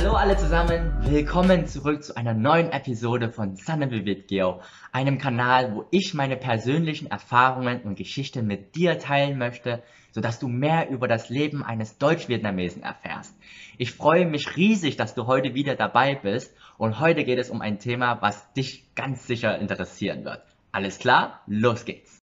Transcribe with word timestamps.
Hallo 0.00 0.14
alle 0.14 0.34
zusammen, 0.38 0.94
willkommen 1.02 1.66
zurück 1.66 2.02
zu 2.02 2.16
einer 2.16 2.32
neuen 2.32 2.72
Episode 2.72 3.28
von 3.28 3.56
Sanne 3.56 3.90
with 3.90 4.28
Geo, 4.28 4.62
einem 4.92 5.18
Kanal, 5.18 5.74
wo 5.74 5.84
ich 5.90 6.14
meine 6.14 6.38
persönlichen 6.38 7.10
Erfahrungen 7.10 7.82
und 7.82 7.96
Geschichten 7.96 8.46
mit 8.46 8.76
dir 8.76 8.98
teilen 8.98 9.36
möchte, 9.36 9.82
sodass 10.12 10.38
du 10.38 10.48
mehr 10.48 10.88
über 10.88 11.06
das 11.06 11.28
Leben 11.28 11.62
eines 11.62 11.98
Deutsch-Vietnamesen 11.98 12.82
erfährst. 12.82 13.36
Ich 13.76 13.92
freue 13.92 14.24
mich 14.24 14.56
riesig, 14.56 14.96
dass 14.96 15.14
du 15.14 15.26
heute 15.26 15.52
wieder 15.52 15.76
dabei 15.76 16.14
bist 16.14 16.56
und 16.78 16.98
heute 16.98 17.24
geht 17.24 17.38
es 17.38 17.50
um 17.50 17.60
ein 17.60 17.78
Thema, 17.78 18.22
was 18.22 18.50
dich 18.54 18.94
ganz 18.94 19.26
sicher 19.26 19.58
interessieren 19.58 20.24
wird. 20.24 20.42
Alles 20.72 20.98
klar? 20.98 21.42
Los 21.46 21.84
geht's! 21.84 22.19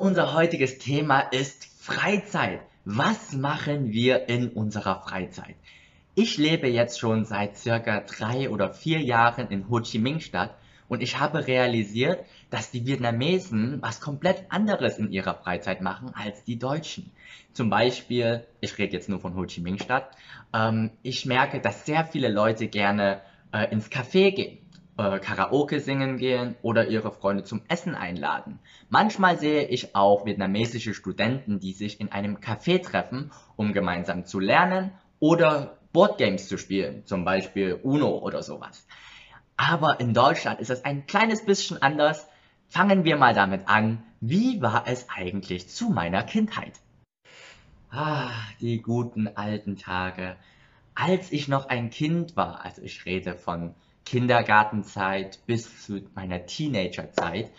Unser 0.00 0.32
heutiges 0.32 0.78
Thema 0.78 1.20
ist 1.20 1.66
Freizeit. 1.78 2.60
Was 2.86 3.34
machen 3.34 3.92
wir 3.92 4.28
in 4.30 4.48
unserer 4.48 5.02
Freizeit? 5.02 5.54
Ich 6.14 6.38
lebe 6.38 6.68
jetzt 6.68 6.98
schon 6.98 7.26
seit 7.26 7.58
circa 7.58 8.00
drei 8.00 8.48
oder 8.48 8.72
vier 8.72 9.00
Jahren 9.00 9.48
in 9.48 9.68
Ho 9.68 9.80
Chi 9.80 9.98
Minh 9.98 10.20
Stadt 10.20 10.56
und 10.88 11.02
ich 11.02 11.20
habe 11.20 11.46
realisiert, 11.46 12.24
dass 12.48 12.70
die 12.70 12.86
Vietnamesen 12.86 13.82
was 13.82 14.00
komplett 14.00 14.46
anderes 14.48 14.98
in 14.98 15.12
ihrer 15.12 15.34
Freizeit 15.34 15.82
machen 15.82 16.12
als 16.14 16.44
die 16.44 16.58
Deutschen. 16.58 17.12
Zum 17.52 17.68
Beispiel, 17.68 18.46
ich 18.60 18.78
rede 18.78 18.94
jetzt 18.94 19.10
nur 19.10 19.20
von 19.20 19.36
Ho 19.36 19.44
Chi 19.44 19.60
Minh 19.60 19.78
Stadt, 19.78 20.16
ähm, 20.54 20.90
ich 21.02 21.26
merke, 21.26 21.60
dass 21.60 21.84
sehr 21.84 22.06
viele 22.06 22.28
Leute 22.28 22.68
gerne 22.68 23.20
äh, 23.52 23.70
ins 23.70 23.90
Café 23.90 24.32
gehen 24.32 24.58
Karaoke 25.00 25.80
singen 25.80 26.18
gehen 26.18 26.56
oder 26.62 26.88
ihre 26.88 27.10
Freunde 27.10 27.44
zum 27.44 27.62
Essen 27.68 27.94
einladen. 27.94 28.58
Manchmal 28.88 29.38
sehe 29.38 29.66
ich 29.66 29.94
auch 29.94 30.26
vietnamesische 30.26 30.94
Studenten, 30.94 31.58
die 31.58 31.72
sich 31.72 32.00
in 32.00 32.12
einem 32.12 32.36
Café 32.36 32.82
treffen, 32.82 33.32
um 33.56 33.72
gemeinsam 33.72 34.26
zu 34.26 34.38
lernen 34.38 34.92
oder 35.18 35.78
Boardgames 35.92 36.48
zu 36.48 36.58
spielen, 36.58 37.06
zum 37.06 37.24
Beispiel 37.24 37.80
Uno 37.82 38.18
oder 38.18 38.42
sowas. 38.42 38.86
Aber 39.56 40.00
in 40.00 40.14
Deutschland 40.14 40.60
ist 40.60 40.70
es 40.70 40.84
ein 40.84 41.06
kleines 41.06 41.44
bisschen 41.44 41.80
anders. 41.80 42.28
Fangen 42.68 43.04
wir 43.04 43.16
mal 43.16 43.34
damit 43.34 43.68
an, 43.68 44.02
wie 44.20 44.60
war 44.60 44.84
es 44.86 45.08
eigentlich 45.08 45.68
zu 45.68 45.88
meiner 45.90 46.22
Kindheit? 46.22 46.74
Ah, 47.90 48.30
die 48.60 48.80
guten 48.82 49.28
alten 49.28 49.76
Tage. 49.76 50.36
Als 50.94 51.32
ich 51.32 51.48
noch 51.48 51.66
ein 51.68 51.90
Kind 51.90 52.36
war, 52.36 52.64
also 52.64 52.82
ich 52.82 53.04
rede 53.06 53.34
von 53.34 53.74
Kindergartenzeit 54.04 55.40
bis 55.46 55.84
zu 55.84 56.00
meiner 56.14 56.46
Teenagerzeit, 56.46 57.50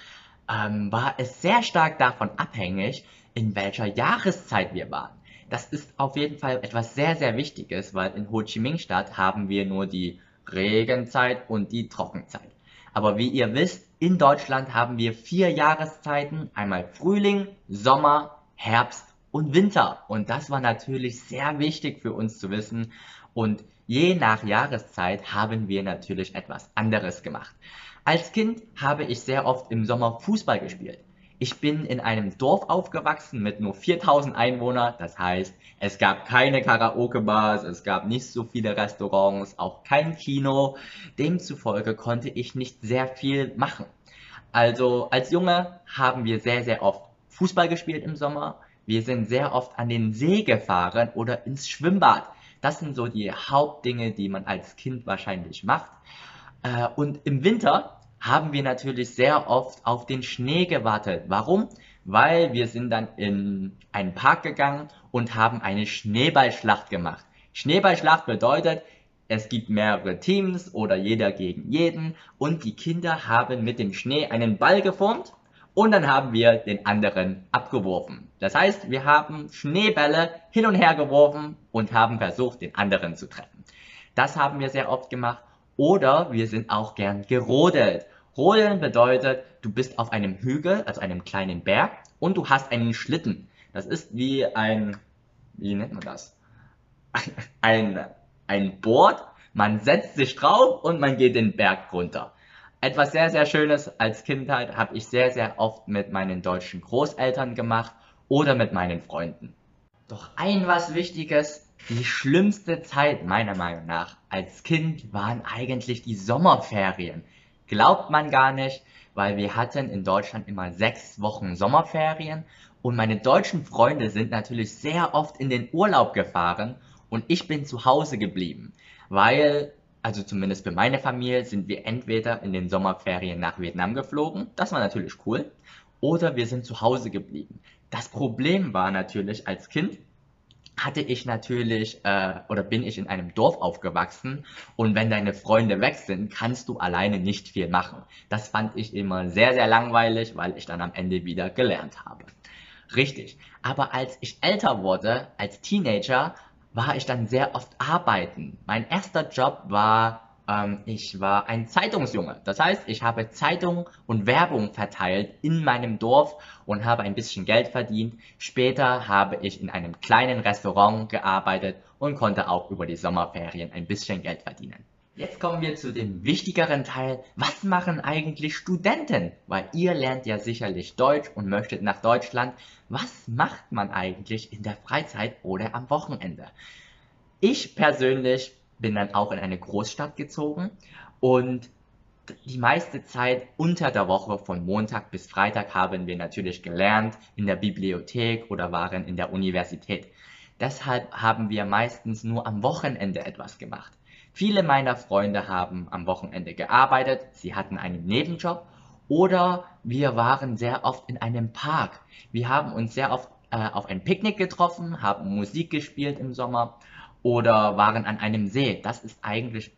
ähm, 0.50 0.92
war 0.92 1.16
es 1.18 1.42
sehr 1.42 1.64
stark 1.64 1.98
davon 1.98 2.30
abhängig, 2.38 3.06
in 3.34 3.56
welcher 3.56 3.86
Jahreszeit 3.86 4.74
wir 4.74 4.92
waren. 4.92 5.16
Das 5.50 5.66
ist 5.66 5.94
auf 5.98 6.16
jeden 6.16 6.38
Fall 6.38 6.60
etwas 6.64 6.96
sehr, 6.96 7.16
sehr 7.16 7.36
Wichtiges, 7.36 7.94
weil 7.94 8.14
in 8.16 8.32
Ho 8.32 8.42
Chi 8.42 8.60
Minh 8.60 8.78
Stadt 8.78 9.18
haben 9.18 9.50
wir 9.50 9.66
nur 9.66 9.86
die 9.86 10.20
Regenzeit 10.48 11.50
und 11.50 11.72
die 11.72 11.90
Trockenzeit. 11.90 12.52
Aber 12.94 13.18
wie 13.18 13.28
ihr 13.28 13.54
wisst, 13.54 13.88
in 14.00 14.18
Deutschland 14.18 14.74
haben 14.74 14.98
wir 14.98 15.14
vier 15.14 15.50
Jahreszeiten, 15.50 16.50
einmal 16.54 16.88
Frühling, 16.88 17.48
Sommer, 17.68 18.42
Herbst 18.56 19.06
und 19.32 19.54
Winter. 19.54 20.04
Und 20.08 20.30
das 20.30 20.50
war 20.50 20.60
natürlich 20.60 21.22
sehr 21.24 21.60
wichtig 21.60 22.02
für 22.02 22.14
uns 22.14 22.38
zu 22.40 22.50
wissen. 22.50 22.92
Und 23.34 23.64
Je 23.92 24.16
nach 24.16 24.46
Jahreszeit 24.46 25.34
haben 25.34 25.68
wir 25.68 25.84
natürlich 25.84 26.34
etwas 26.34 26.72
anderes 26.76 27.24
gemacht. 27.24 27.54
Als 28.06 28.32
Kind 28.32 28.64
habe 28.80 29.04
ich 29.04 29.20
sehr 29.20 29.46
oft 29.46 29.70
im 29.70 29.84
Sommer 29.84 30.22
Fußball 30.22 30.62
gespielt. 30.62 31.00
Ich 31.40 31.60
bin 31.60 31.84
in 31.84 32.00
einem 32.00 32.38
Dorf 32.38 32.70
aufgewachsen 32.70 33.44
mit 33.44 33.60
nur 33.60 33.74
4000 33.74 34.34
Einwohnern, 34.34 34.94
das 34.98 35.20
heißt, 35.20 35.54
es 35.82 35.98
gab 35.98 36.26
keine 36.26 36.62
Karaoke-Bars, 36.62 37.64
es 37.64 37.84
gab 37.84 38.08
nicht 38.08 38.28
so 38.28 38.46
viele 38.46 38.78
Restaurants, 38.78 39.60
auch 39.60 39.84
kein 39.84 40.16
Kino. 40.16 40.78
Demzufolge 41.20 41.94
konnte 41.94 42.30
ich 42.30 42.56
nicht 42.56 42.78
sehr 42.82 43.10
viel 43.10 43.54
machen. 43.58 43.88
Also 44.54 45.10
als 45.10 45.32
Junge 45.32 45.82
haben 45.86 46.24
wir 46.24 46.40
sehr, 46.40 46.64
sehr 46.64 46.82
oft 46.82 47.10
Fußball 47.28 47.68
gespielt 47.68 48.06
im 48.06 48.16
Sommer. 48.16 48.62
Wir 48.86 49.02
sind 49.02 49.28
sehr 49.28 49.54
oft 49.54 49.78
an 49.78 49.90
den 49.90 50.14
See 50.14 50.44
gefahren 50.44 51.10
oder 51.14 51.46
ins 51.46 51.68
Schwimmbad. 51.68 52.30
Das 52.62 52.80
sind 52.80 52.96
so 52.96 53.08
die 53.08 53.32
Hauptdinge, 53.32 54.12
die 54.12 54.30
man 54.30 54.46
als 54.46 54.76
Kind 54.76 55.06
wahrscheinlich 55.06 55.64
macht. 55.64 55.92
Äh, 56.64 56.88
und 56.96 57.20
im 57.26 57.44
Winter 57.44 58.00
haben 58.20 58.54
wir 58.54 58.62
natürlich 58.62 59.16
sehr 59.16 59.50
oft 59.50 59.86
auf 59.86 60.06
den 60.06 60.22
Schnee 60.22 60.68
gewartet. 60.68 61.24
Warum? 61.28 61.70
Weil 62.06 62.54
wir 62.54 62.68
sind 62.68 62.92
dann 62.92 63.08
in 63.18 63.76
einen 63.92 64.14
Park 64.14 64.44
gegangen 64.44 64.90
und 65.10 65.36
haben 65.36 65.62
eine 65.62 65.88
Schneeballschlacht 65.88 66.90
gemacht. 66.90 67.26
Schneeballschlacht 67.54 68.28
bedeutet, 68.28 68.84
es 69.28 69.50
gibt 69.50 69.70
mehrere 69.70 70.20
Teams 70.20 70.74
oder 70.74 70.96
jeder 70.96 71.32
gegen 71.32 71.72
jeden 71.72 72.16
und 72.38 72.64
die 72.64 72.76
Kinder 72.76 73.28
haben 73.28 73.64
mit 73.64 73.80
dem 73.80 73.94
Schnee 73.94 74.28
einen 74.28 74.58
Ball 74.58 74.82
geformt 74.82 75.34
und 75.74 75.92
dann 75.92 76.08
haben 76.08 76.34
wir 76.34 76.56
den 76.56 76.86
anderen 76.86 77.48
abgeworfen. 77.52 78.30
Das 78.40 78.56
heißt, 78.56 78.90
wir 78.90 79.06
haben 79.06 79.50
Schneebälle 79.52 80.32
hin 80.52 80.66
und 80.66 80.76
her 80.76 80.96
geworfen 80.96 81.56
und 81.72 81.94
haben 81.94 82.18
versucht, 82.18 82.62
den 82.62 82.76
anderen 82.76 83.16
zu 83.16 83.28
treffen. 83.28 83.64
Das 84.16 84.36
haben 84.36 84.60
wir 84.60 84.70
sehr 84.70 84.90
oft 84.90 85.10
gemacht. 85.10 85.44
Oder 85.78 86.32
wir 86.32 86.48
sind 86.48 86.70
auch 86.70 86.96
gern 86.96 87.26
gerodelt. 87.26 88.06
Rodeln 88.36 88.80
bedeutet, 88.80 89.44
du 89.62 89.72
bist 89.72 89.98
auf 89.98 90.12
einem 90.12 90.36
Hügel, 90.38 90.84
also 90.86 91.02
einem 91.02 91.24
kleinen 91.24 91.64
Berg, 91.64 91.92
und 92.20 92.38
du 92.38 92.50
hast 92.50 92.72
einen 92.72 92.94
Schlitten. 92.94 93.48
Das 93.74 93.86
ist 93.86 94.16
wie 94.16 94.46
ein, 94.46 94.98
wie 95.54 95.76
nennt 95.76 95.94
man 95.94 96.02
das? 96.02 96.36
Ein, 97.62 98.06
ein 98.48 98.80
Board. 98.80 99.22
Man 99.54 99.80
setzt 99.80 100.16
sich 100.16 100.36
drauf 100.36 100.84
und 100.84 101.02
man 101.02 101.18
geht 101.18 101.36
den 101.36 101.58
Berg 101.58 101.92
runter. 101.92 102.34
Etwas 102.84 103.12
sehr, 103.12 103.30
sehr 103.30 103.46
Schönes 103.46 104.00
als 104.00 104.24
Kindheit 104.24 104.76
habe 104.76 104.98
ich 104.98 105.06
sehr, 105.06 105.30
sehr 105.30 105.60
oft 105.60 105.88
mit 105.88 106.12
meinen 106.12 106.42
deutschen 106.42 106.82
Großeltern 106.82 107.54
gemacht 107.54 107.94
oder 108.28 108.56
mit 108.56 108.74
meinen 108.74 109.02
Freunden. 109.02 109.54
Doch 110.08 110.32
ein 110.36 110.66
was 110.66 110.96
Wichtiges, 110.96 111.72
die 111.90 112.04
schlimmste 112.04 112.82
Zeit 112.82 113.24
meiner 113.24 113.56
Meinung 113.56 113.86
nach 113.86 114.18
als 114.30 114.64
Kind 114.64 115.14
waren 115.14 115.44
eigentlich 115.46 116.02
die 116.02 116.16
Sommerferien. 116.16 117.24
Glaubt 117.68 118.10
man 118.10 118.32
gar 118.32 118.52
nicht, 118.52 118.84
weil 119.14 119.38
wir 119.38 119.56
hatten 119.56 119.88
in 119.92 120.04
Deutschland 120.04 120.48
immer 120.48 120.72
sechs 120.72 121.22
Wochen 121.22 121.56
Sommerferien 121.56 122.46
und 122.82 122.96
meine 122.96 123.18
deutschen 123.18 123.64
Freunde 123.64 124.10
sind 124.10 124.32
natürlich 124.32 124.74
sehr 124.74 125.14
oft 125.14 125.40
in 125.40 125.52
den 125.52 125.70
Urlaub 125.72 126.14
gefahren 126.14 126.78
und 127.12 127.26
ich 127.28 127.48
bin 127.48 127.64
zu 127.64 127.86
Hause 127.86 128.18
geblieben, 128.18 128.74
weil 129.10 129.72
also 130.04 130.24
zumindest 130.24 130.64
für 130.64 130.72
meine 130.72 131.00
Familie, 131.00 131.46
sind 131.46 131.68
wir 131.68 131.86
entweder 131.86 132.42
in 132.44 132.54
den 132.54 132.70
Sommerferien 132.70 133.40
nach 133.40 133.60
Vietnam 133.60 133.94
geflogen, 133.94 134.48
das 134.56 134.72
war 134.72 134.80
natürlich 134.80 135.26
cool, 135.26 135.52
oder 136.00 136.36
wir 136.36 136.48
sind 136.48 136.66
zu 136.66 136.82
Hause 136.82 137.10
geblieben. 137.10 137.60
Das 137.90 138.10
Problem 138.10 138.74
war 138.74 138.92
natürlich 138.92 139.48
als 139.48 139.70
Kind, 139.70 140.00
hatte 140.78 141.02
ich 141.02 141.26
natürlich 141.26 142.04
äh, 142.04 142.40
oder 142.50 142.64
bin 142.64 142.84
ich 142.84 142.98
in 142.98 143.08
einem 143.08 143.34
Dorf 143.34 143.58
aufgewachsen 143.58 144.46
und 144.76 144.96
wenn 144.96 145.10
deine 145.10 145.34
Freunde 145.34 145.80
weg 145.80 145.96
sind, 145.96 146.34
kannst 146.34 146.70
du 146.70 146.78
alleine 146.78 147.20
nicht 147.20 147.50
viel 147.50 147.68
machen. 147.68 148.02
Das 148.30 148.48
fand 148.48 148.76
ich 148.76 148.96
immer 148.96 149.30
sehr, 149.30 149.54
sehr 149.54 149.68
langweilig, 149.68 150.36
weil 150.36 150.58
ich 150.58 150.66
dann 150.66 150.82
am 150.82 150.94
Ende 150.94 151.26
wieder 151.26 151.50
gelernt 151.50 152.06
habe. 152.06 152.26
Richtig. 152.96 153.38
Aber 153.62 153.94
als 153.94 154.18
ich 154.22 154.40
älter 154.42 154.82
wurde, 154.82 155.28
als 155.38 155.62
Teenager, 155.62 156.36
war 156.74 156.96
ich 156.96 157.06
dann 157.06 157.28
sehr 157.28 157.56
oft 157.56 157.70
arbeiten. 157.78 158.58
Mein 158.66 158.88
erster 158.88 159.30
Job 159.30 159.64
war, 159.68 160.30
ähm, 160.48 160.80
ich 160.86 161.20
war 161.20 161.48
ein 161.48 161.68
Zeitungsjunge. 161.68 162.42
Das 162.44 162.60
heißt, 162.60 162.84
ich 162.88 163.04
habe 163.04 163.30
Zeitung 163.30 163.90
und 164.08 164.26
Werbung 164.26 164.74
verteilt 164.74 165.36
in 165.42 165.64
meinem 165.64 166.00
Dorf 166.00 166.36
und 166.66 166.86
habe 166.86 167.04
ein 167.04 167.16
bisschen 167.16 167.46
Geld 167.46 167.70
verdient. 167.70 168.20
Später 168.38 169.08
habe 169.08 169.38
ich 169.42 169.62
in 169.62 169.70
einem 169.70 170.00
kleinen 170.00 170.40
Restaurant 170.40 171.10
gearbeitet 171.10 171.78
und 172.00 172.16
konnte 172.16 172.50
auch 172.50 172.72
über 172.72 172.86
die 172.86 172.96
Sommerferien 172.96 173.72
ein 173.74 173.86
bisschen 173.86 174.22
Geld 174.22 174.42
verdienen. 174.44 174.86
Jetzt 175.22 175.40
kommen 175.40 175.62
wir 175.62 175.76
zu 175.76 175.94
dem 175.94 176.24
wichtigeren 176.24 176.84
Teil. 176.84 177.24
Was 177.36 177.62
machen 177.62 178.00
eigentlich 178.00 178.58
Studenten? 178.58 179.32
Weil 179.46 179.70
ihr 179.72 179.94
lernt 179.94 180.26
ja 180.26 180.40
sicherlich 180.40 180.96
Deutsch 180.96 181.30
und 181.36 181.48
möchtet 181.48 181.84
nach 181.84 182.02
Deutschland. 182.02 182.56
Was 182.90 183.28
macht 183.28 183.72
man 183.72 183.92
eigentlich 183.92 184.52
in 184.52 184.64
der 184.64 184.78
Freizeit 184.78 185.36
oder 185.44 185.76
am 185.76 185.92
Wochenende? 185.92 186.48
Ich 187.40 187.76
persönlich 187.76 188.54
bin 188.80 188.96
dann 188.96 189.14
auch 189.14 189.32
in 189.32 189.38
eine 189.38 189.60
Großstadt 189.60 190.18
gezogen 190.18 190.72
und 191.20 191.70
die 192.46 192.58
meiste 192.58 193.04
Zeit 193.04 193.44
unter 193.58 193.92
der 193.92 194.08
Woche 194.08 194.40
von 194.40 194.66
Montag 194.66 195.12
bis 195.12 195.28
Freitag 195.28 195.76
haben 195.76 196.08
wir 196.08 196.18
natürlich 196.18 196.64
gelernt 196.64 197.16
in 197.36 197.46
der 197.46 197.58
Bibliothek 197.58 198.50
oder 198.50 198.72
waren 198.72 199.06
in 199.06 199.18
der 199.18 199.32
Universität. 199.32 200.08
Deshalb 200.60 201.12
haben 201.12 201.52
wir 201.52 201.66
meistens 201.66 202.24
nur 202.24 202.48
am 202.48 202.64
Wochenende 202.64 203.24
etwas 203.24 203.60
gemacht. 203.60 203.92
Viele 204.34 204.64
meiner 204.64 204.96
Freunde 204.96 205.48
haben 205.48 205.88
am 205.92 206.06
Wochenende 206.06 206.54
gearbeitet, 206.54 207.28
sie 207.34 207.54
hatten 207.54 207.78
einen 207.78 208.06
Nebenjob 208.06 208.66
oder 209.08 209.66
wir 209.84 210.16
waren 210.16 210.56
sehr 210.56 210.86
oft 210.86 211.10
in 211.10 211.18
einem 211.18 211.52
Park. 211.52 212.00
Wir 212.32 212.48
haben 212.48 212.72
uns 212.72 212.94
sehr 212.94 213.12
oft 213.12 213.30
äh, 213.52 213.68
auf 213.70 213.88
ein 213.88 214.04
Picknick 214.04 214.38
getroffen, 214.38 215.02
haben 215.02 215.36
Musik 215.36 215.70
gespielt 215.70 216.18
im 216.18 216.34
Sommer 216.34 216.78
oder 217.24 217.76
waren 217.76 218.06
an 218.06 218.20
einem 218.20 218.48
See. 218.48 218.80
Das 218.82 219.04
ist 219.04 219.20
eigentlich 219.22 219.72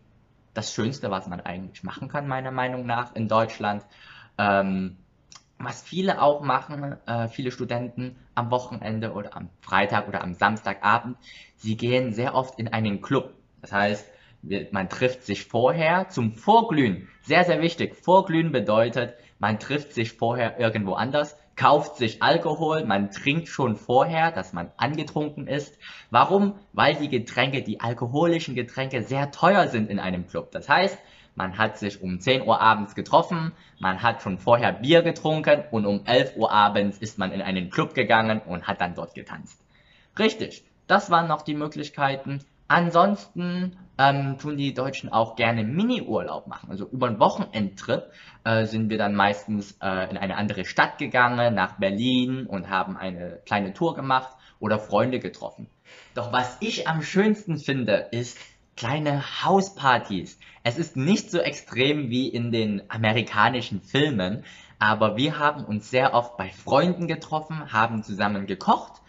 das 0.54 0.72
Schönste, 0.72 1.10
was 1.10 1.28
man 1.28 1.42
eigentlich 1.42 1.84
machen 1.84 2.08
kann, 2.08 2.28
meiner 2.28 2.52
Meinung 2.52 2.86
nach, 2.86 3.16
in 3.16 3.28
Deutschland. 3.28 3.84
Ähm, 4.38 4.98
was 5.58 5.82
viele 5.82 6.22
auch 6.22 6.42
machen, 6.42 6.98
äh, 7.08 7.28
viele 7.28 7.52
Studenten 7.52 8.16
am 8.36 8.52
Wochenende 8.52 9.14
oder 9.14 9.36
am 9.36 9.50
Freitag 9.62 10.08
oder 10.08 10.22
am 10.22 10.34
Samstagabend, 10.34 11.18
sie 11.56 11.78
gehen 11.78 12.14
sehr 12.14 12.36
oft 12.36 12.60
in 12.60 12.68
einen 12.68 13.02
Club. 13.02 13.34
Das 13.62 13.72
heißt, 13.72 14.06
man 14.72 14.90
trifft 14.90 15.24
sich 15.24 15.46
vorher 15.46 16.10
zum 16.10 16.34
Vorglühen. 16.34 17.08
Sehr, 17.22 17.46
sehr 17.46 17.62
wichtig. 17.62 17.96
Vorglühen 17.96 18.52
bedeutet, 18.52 19.16
man 19.40 19.60
trifft 19.60 19.94
sich 19.94 20.14
vorher 20.14 20.60
irgendwo 20.60 20.94
anders, 20.94 21.38
kauft 21.56 21.98
sich 21.98 22.22
Alkohol, 22.22 22.86
man 22.86 23.12
trinkt 23.12 23.48
schon 23.48 23.76
vorher, 23.76 24.32
dass 24.32 24.54
man 24.54 24.72
angetrunken 24.78 25.48
ist. 25.48 25.78
Warum? 26.10 26.56
Weil 26.74 26.96
die 26.96 27.10
Getränke, 27.10 27.62
die 27.62 27.80
alkoholischen 27.80 28.56
Getränke 28.56 29.04
sehr 29.04 29.32
teuer 29.32 29.68
sind 29.68 29.90
in 29.90 30.00
einem 30.00 30.28
Club. 30.28 30.52
Das 30.52 30.68
heißt, 30.68 30.98
man 31.36 31.58
hat 31.58 31.78
sich 31.78 32.02
um 32.02 32.20
10 32.20 32.44
Uhr 32.44 32.62
abends 32.62 32.96
getroffen, 32.96 33.54
man 33.80 34.04
hat 34.04 34.22
schon 34.22 34.38
vorher 34.38 34.72
Bier 34.72 35.02
getrunken 35.02 35.64
und 35.72 35.86
um 35.86 36.06
11 36.06 36.36
Uhr 36.38 36.52
abends 36.52 36.98
ist 37.00 37.18
man 37.18 37.32
in 37.32 37.42
einen 37.42 37.70
Club 37.70 37.96
gegangen 37.96 38.40
und 38.40 38.68
hat 38.68 38.82
dann 38.82 38.94
dort 38.94 39.16
getanzt. 39.16 39.60
Richtig, 40.20 40.64
das 40.88 41.10
waren 41.10 41.28
noch 41.28 41.42
die 41.42 41.56
Möglichkeiten. 41.56 42.44
Ansonsten 42.68 43.78
ähm, 43.98 44.38
tun 44.40 44.58
die 44.58 44.74
Deutschen 44.74 45.12
auch 45.12 45.36
gerne 45.36 45.64
Mini-Urlaub 45.64 46.48
machen. 46.48 46.70
Also 46.70 46.88
über 46.90 47.08
einen 47.08 47.20
Wochenendtrip 47.20 48.12
äh, 48.44 48.66
sind 48.66 48.90
wir 48.90 48.98
dann 48.98 49.16
meistens 49.16 49.78
äh, 49.82 50.10
in 50.10 50.18
eine 50.18 50.38
andere 50.38 50.66
Stadt 50.66 50.98
gegangen, 50.98 51.54
nach 51.54 51.78
Berlin 51.78 52.46
und 52.48 52.70
haben 52.70 52.98
eine 52.98 53.42
kleine 53.46 53.74
Tour 53.74 53.96
gemacht 53.96 54.36
oder 54.60 54.80
Freunde 54.80 55.20
getroffen. 55.20 55.68
Doch 56.16 56.32
was 56.32 56.58
ich 56.60 56.88
am 56.88 57.04
schönsten 57.04 57.58
finde, 57.58 58.08
ist 58.12 58.38
kleine 58.76 59.44
Hauspartys. 59.44 60.40
Es 60.64 60.78
ist 60.78 60.96
nicht 60.98 61.30
so 61.30 61.40
extrem 61.40 62.10
wie 62.10 62.28
in 62.28 62.52
den 62.52 62.82
amerikanischen 62.90 63.82
Filmen, 63.82 64.44
aber 64.80 65.16
wir 65.16 65.38
haben 65.38 65.64
uns 65.64 65.90
sehr 65.92 66.14
oft 66.14 66.38
bei 66.38 66.50
Freunden 66.50 67.08
getroffen, 67.08 67.72
haben 67.72 68.04
zusammen 68.04 68.48
gekocht, 68.48 69.03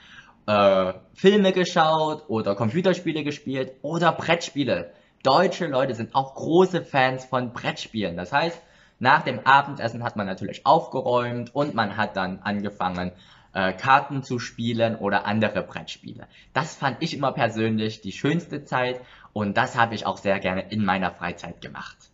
äh, 0.47 0.93
Filme 1.15 1.53
geschaut 1.53 2.25
oder 2.29 2.55
Computerspiele 2.55 3.25
gespielt 3.25 3.73
oder 3.83 4.13
Brettspiele. 4.13 4.93
Deutsche 5.23 5.67
Leute 5.67 5.95
sind 5.95 6.15
auch 6.15 6.35
große 6.35 6.85
Fans 6.85 7.25
von 7.25 7.53
Brettspielen. 7.53 8.17
Das 8.17 8.33
heißt, 8.33 8.61
nach 8.99 9.23
dem 9.23 9.41
Abendessen 9.41 10.05
hat 10.05 10.17
man 10.17 10.27
natürlich 10.27 10.67
aufgeräumt 10.67 11.55
und 11.55 11.75
man 11.75 11.97
hat 11.97 12.17
dann 12.17 12.41
angefangen, 12.43 13.13
äh, 13.55 13.73
Karten 13.73 14.23
zu 14.23 14.39
spielen 14.39 14.97
oder 14.97 15.27
andere 15.27 15.63
Brettspiele. 15.63 16.27
Das 16.53 16.75
fand 16.77 16.99
ich 17.01 17.17
immer 17.17 17.33
persönlich 17.33 18.01
die 18.03 18.13
schönste 18.13 18.65
Zeit 18.65 19.01
und 19.33 19.57
das 19.57 19.77
habe 19.77 19.95
ich 19.95 20.07
auch 20.07 20.19
sehr 20.19 20.41
gerne 20.41 20.71
in 20.71 20.85
meiner 20.85 21.11
Freizeit 21.11 21.61
gemacht. 21.61 22.11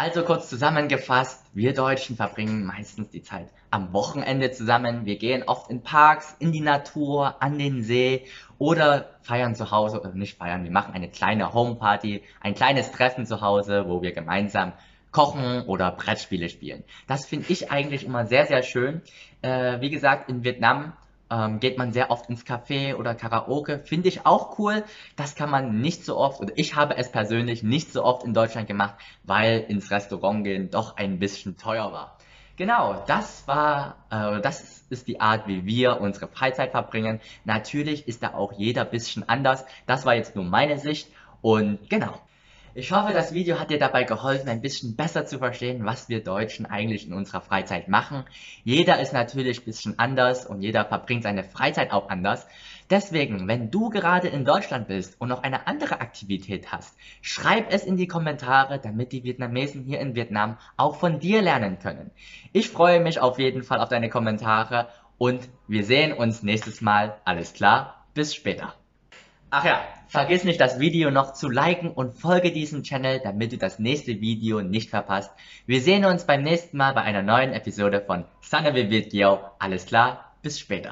Also 0.00 0.24
kurz 0.24 0.48
zusammengefasst, 0.48 1.44
wir 1.52 1.74
Deutschen 1.74 2.16
verbringen 2.16 2.64
meistens 2.64 3.10
die 3.10 3.20
Zeit 3.20 3.50
am 3.70 3.92
Wochenende 3.92 4.50
zusammen. 4.50 5.04
Wir 5.04 5.18
gehen 5.18 5.42
oft 5.46 5.70
in 5.70 5.82
Parks, 5.82 6.34
in 6.38 6.52
die 6.52 6.62
Natur, 6.62 7.42
an 7.42 7.58
den 7.58 7.82
See 7.82 8.24
oder 8.56 9.10
feiern 9.20 9.54
zu 9.54 9.70
Hause 9.70 10.00
oder 10.00 10.14
nicht 10.14 10.38
feiern. 10.38 10.64
Wir 10.64 10.70
machen 10.70 10.94
eine 10.94 11.10
kleine 11.10 11.52
Homeparty, 11.52 12.22
ein 12.40 12.54
kleines 12.54 12.92
Treffen 12.92 13.26
zu 13.26 13.42
Hause, 13.42 13.84
wo 13.88 14.00
wir 14.00 14.12
gemeinsam 14.12 14.72
kochen 15.10 15.66
oder 15.66 15.90
Brettspiele 15.90 16.48
spielen. 16.48 16.82
Das 17.06 17.26
finde 17.26 17.52
ich 17.52 17.70
eigentlich 17.70 18.06
immer 18.06 18.24
sehr, 18.24 18.46
sehr 18.46 18.62
schön. 18.62 19.02
Äh, 19.42 19.82
wie 19.82 19.90
gesagt, 19.90 20.30
in 20.30 20.44
Vietnam 20.44 20.94
ähm, 21.30 21.60
geht 21.60 21.78
man 21.78 21.92
sehr 21.92 22.10
oft 22.10 22.28
ins 22.28 22.44
Café 22.44 22.94
oder 22.96 23.14
Karaoke. 23.14 23.78
Finde 23.84 24.08
ich 24.08 24.26
auch 24.26 24.58
cool. 24.58 24.84
Das 25.16 25.34
kann 25.34 25.50
man 25.50 25.80
nicht 25.80 26.04
so 26.04 26.16
oft, 26.16 26.40
oder 26.40 26.52
ich 26.56 26.76
habe 26.76 26.96
es 26.96 27.10
persönlich 27.10 27.62
nicht 27.62 27.92
so 27.92 28.04
oft 28.04 28.24
in 28.24 28.34
Deutschland 28.34 28.66
gemacht, 28.66 28.94
weil 29.22 29.60
ins 29.68 29.90
Restaurant 29.90 30.44
gehen 30.44 30.70
doch 30.70 30.96
ein 30.96 31.18
bisschen 31.18 31.56
teuer 31.56 31.92
war. 31.92 32.16
Genau, 32.56 33.02
das 33.06 33.46
war, 33.46 33.96
äh, 34.10 34.40
das 34.42 34.84
ist 34.90 35.08
die 35.08 35.20
Art, 35.20 35.48
wie 35.48 35.64
wir 35.64 36.00
unsere 36.00 36.28
Freizeit 36.28 36.72
verbringen. 36.72 37.20
Natürlich 37.44 38.06
ist 38.06 38.22
da 38.22 38.34
auch 38.34 38.52
jeder 38.52 38.84
bisschen 38.84 39.26
anders. 39.28 39.64
Das 39.86 40.04
war 40.04 40.14
jetzt 40.14 40.36
nur 40.36 40.44
meine 40.44 40.78
Sicht 40.78 41.08
und 41.40 41.88
genau. 41.88 42.20
Ich 42.80 42.92
hoffe, 42.92 43.12
das 43.12 43.34
Video 43.34 43.58
hat 43.58 43.68
dir 43.68 43.78
dabei 43.78 44.04
geholfen, 44.04 44.48
ein 44.48 44.62
bisschen 44.62 44.96
besser 44.96 45.26
zu 45.26 45.36
verstehen, 45.36 45.84
was 45.84 46.08
wir 46.08 46.24
Deutschen 46.24 46.64
eigentlich 46.64 47.06
in 47.06 47.12
unserer 47.12 47.42
Freizeit 47.42 47.88
machen. 47.88 48.24
Jeder 48.64 49.00
ist 49.00 49.12
natürlich 49.12 49.60
ein 49.60 49.64
bisschen 49.66 49.98
anders 49.98 50.46
und 50.46 50.62
jeder 50.62 50.86
verbringt 50.86 51.24
seine 51.24 51.44
Freizeit 51.44 51.92
auch 51.92 52.08
anders. 52.08 52.46
Deswegen, 52.88 53.46
wenn 53.48 53.70
du 53.70 53.90
gerade 53.90 54.28
in 54.28 54.46
Deutschland 54.46 54.88
bist 54.88 55.20
und 55.20 55.28
noch 55.28 55.42
eine 55.42 55.66
andere 55.66 56.00
Aktivität 56.00 56.72
hast, 56.72 56.96
schreib 57.20 57.70
es 57.70 57.84
in 57.84 57.98
die 57.98 58.06
Kommentare, 58.06 58.80
damit 58.80 59.12
die 59.12 59.24
Vietnamesen 59.24 59.82
hier 59.82 60.00
in 60.00 60.14
Vietnam 60.14 60.56
auch 60.78 60.96
von 60.96 61.20
dir 61.20 61.42
lernen 61.42 61.80
können. 61.80 62.12
Ich 62.54 62.70
freue 62.70 63.00
mich 63.00 63.20
auf 63.20 63.38
jeden 63.38 63.62
Fall 63.62 63.80
auf 63.80 63.90
deine 63.90 64.08
Kommentare 64.08 64.88
und 65.18 65.50
wir 65.68 65.84
sehen 65.84 66.14
uns 66.14 66.42
nächstes 66.42 66.80
Mal. 66.80 67.20
Alles 67.26 67.52
klar? 67.52 68.06
Bis 68.14 68.34
später. 68.34 68.79
Ach 69.52 69.64
ja, 69.64 69.82
vergiss 70.06 70.44
nicht 70.44 70.60
das 70.60 70.78
Video 70.78 71.10
noch 71.10 71.32
zu 71.32 71.48
liken 71.48 71.90
und 71.90 72.14
folge 72.16 72.52
diesem 72.52 72.84
Channel, 72.84 73.18
damit 73.18 73.50
du 73.50 73.58
das 73.58 73.80
nächste 73.80 74.20
Video 74.20 74.62
nicht 74.62 74.90
verpasst. 74.90 75.32
Wir 75.66 75.80
sehen 75.80 76.04
uns 76.04 76.24
beim 76.24 76.42
nächsten 76.42 76.76
Mal 76.76 76.94
bei 76.94 77.02
einer 77.02 77.22
neuen 77.22 77.52
Episode 77.52 78.00
von 78.00 78.24
Sanne 78.40 78.74
Video. 78.74 79.40
Alles 79.58 79.86
klar, 79.86 80.34
bis 80.42 80.60
später. 80.60 80.88